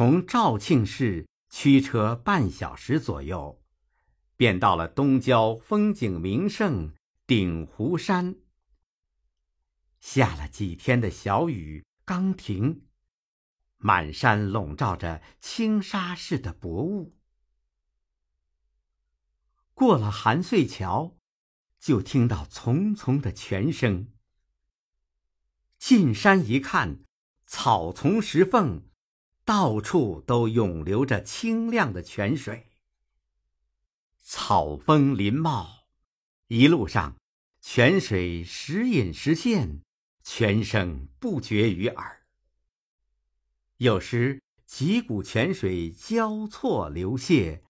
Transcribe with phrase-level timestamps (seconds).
[0.00, 3.62] 从肇庆市驱车半小时左右，
[4.34, 6.94] 便到了东郊风景名胜
[7.26, 8.36] 鼎湖山。
[10.00, 12.86] 下了几天的小雨，刚停，
[13.76, 17.18] 满山笼罩着轻纱似的薄雾。
[19.74, 21.18] 过了韩穗桥，
[21.78, 24.10] 就听到丛丛的泉声。
[25.78, 27.04] 进山一看，
[27.44, 28.88] 草丛石缝，
[29.50, 32.68] 到处都涌流着清亮的泉水。
[34.20, 35.88] 草丰林茂，
[36.46, 37.16] 一路上
[37.60, 39.82] 泉水时隐时现，
[40.22, 42.24] 泉声不绝于耳。
[43.78, 47.62] 有时几股泉水交错流泻，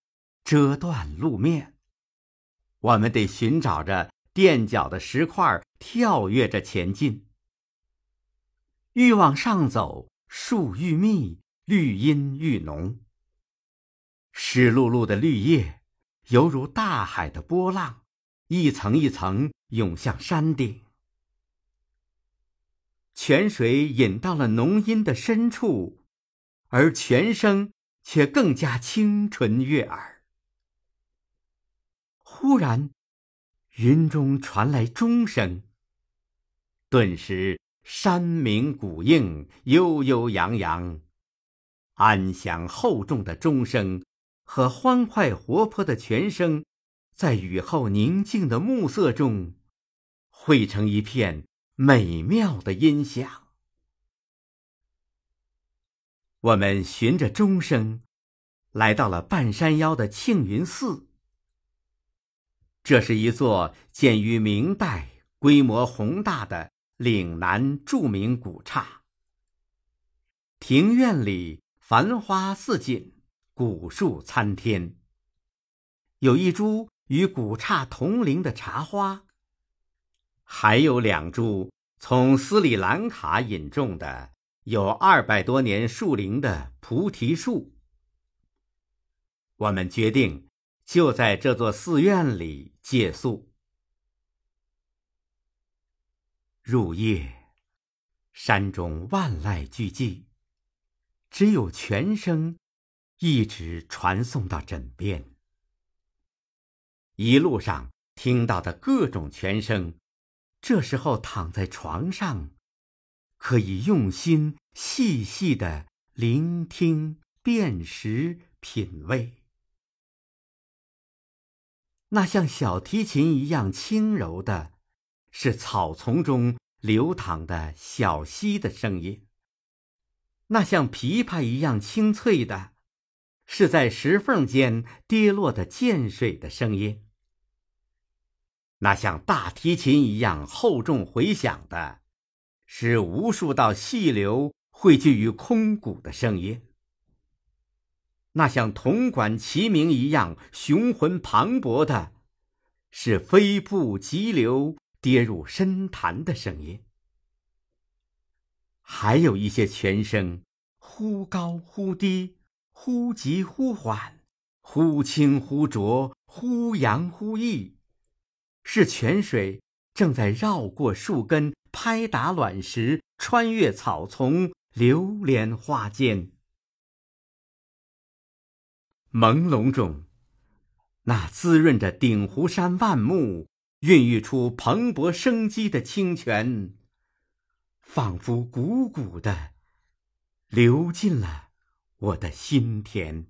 [0.45, 1.79] 遮断路面，
[2.81, 7.27] 我们得寻找着垫脚的石块，跳跃着前进。
[8.93, 12.99] 愈往上走，树愈密，绿荫愈浓。
[14.33, 15.83] 湿漉漉的绿叶，
[16.31, 18.03] 犹如大海的波浪，
[18.49, 20.85] 一层一层涌向山顶。
[23.15, 26.05] 泉水引到了浓荫的深处，
[26.71, 30.25] 而泉声却更加清纯悦耳。
[32.17, 32.91] 忽然，
[33.77, 35.63] 云中传来钟声，
[36.89, 37.61] 顿时。
[37.85, 41.01] 山鸣谷应，悠悠扬扬，
[42.01, 44.03] 安详厚重的钟声
[44.43, 46.65] 和欢快活泼的泉声，
[47.15, 49.53] 在雨后宁静的暮色中，
[50.31, 53.49] 汇成一片美妙的音响。
[56.41, 58.01] 我们循着钟声，
[58.73, 61.07] 来到了半山腰的庆云寺。
[62.83, 66.73] 这是一座建于明代、规模宏大的。
[66.97, 69.01] 岭南著名古刹，
[70.59, 73.21] 庭院里繁花似锦，
[73.53, 74.95] 古树参天。
[76.21, 79.25] 有一株与古刹同龄的茶花，
[80.45, 87.75] 还有两株从斯里兰卡引种的有二百多年树龄的菩提树。
[89.57, 90.49] 我们决定
[90.85, 93.53] 就在这座寺院里借宿。
[96.63, 97.51] 入夜，
[98.33, 100.27] 山中万籁俱寂，
[101.31, 102.59] 只有泉声
[103.19, 105.35] 一直传送到枕边。
[107.17, 109.95] 一路上听到的各种泉声，
[110.61, 112.51] 这时候躺在床上，
[113.39, 119.43] 可以用心细细的聆听、辨识、品味。
[122.11, 124.73] 那像小提琴一样轻柔的。
[125.33, 129.29] 是草丛中流淌的小溪的声音。
[130.53, 132.73] 那像琵琶一样清脆的，
[133.47, 137.05] 是在石缝间跌落的涧水的声音。
[138.79, 142.01] 那像大提琴一样厚重回响的，
[142.67, 146.63] 是无数道细流汇聚于空谷的声音。
[148.33, 152.13] 那像铜管齐鸣一样雄浑磅礴的，
[152.91, 154.77] 是飞瀑急流。
[155.03, 156.85] 跌入深潭的声音，
[158.93, 160.43] 还有一些泉声，
[160.79, 162.35] 忽高忽低，
[162.73, 164.19] 忽急忽缓，
[164.63, 167.77] 忽清忽浊，忽扬忽抑，
[168.65, 169.63] 是泉水
[169.95, 176.33] 正在绕过树根，拍打卵石，穿越草丛，流连花间。
[179.13, 180.03] 朦胧中，
[181.05, 183.47] 那滋润着鼎湖山万木。
[183.81, 186.75] 孕育出蓬勃生机的清泉，
[187.93, 189.51] 仿佛汩汩的
[190.47, 191.49] 流进了
[191.99, 193.27] 我的心田。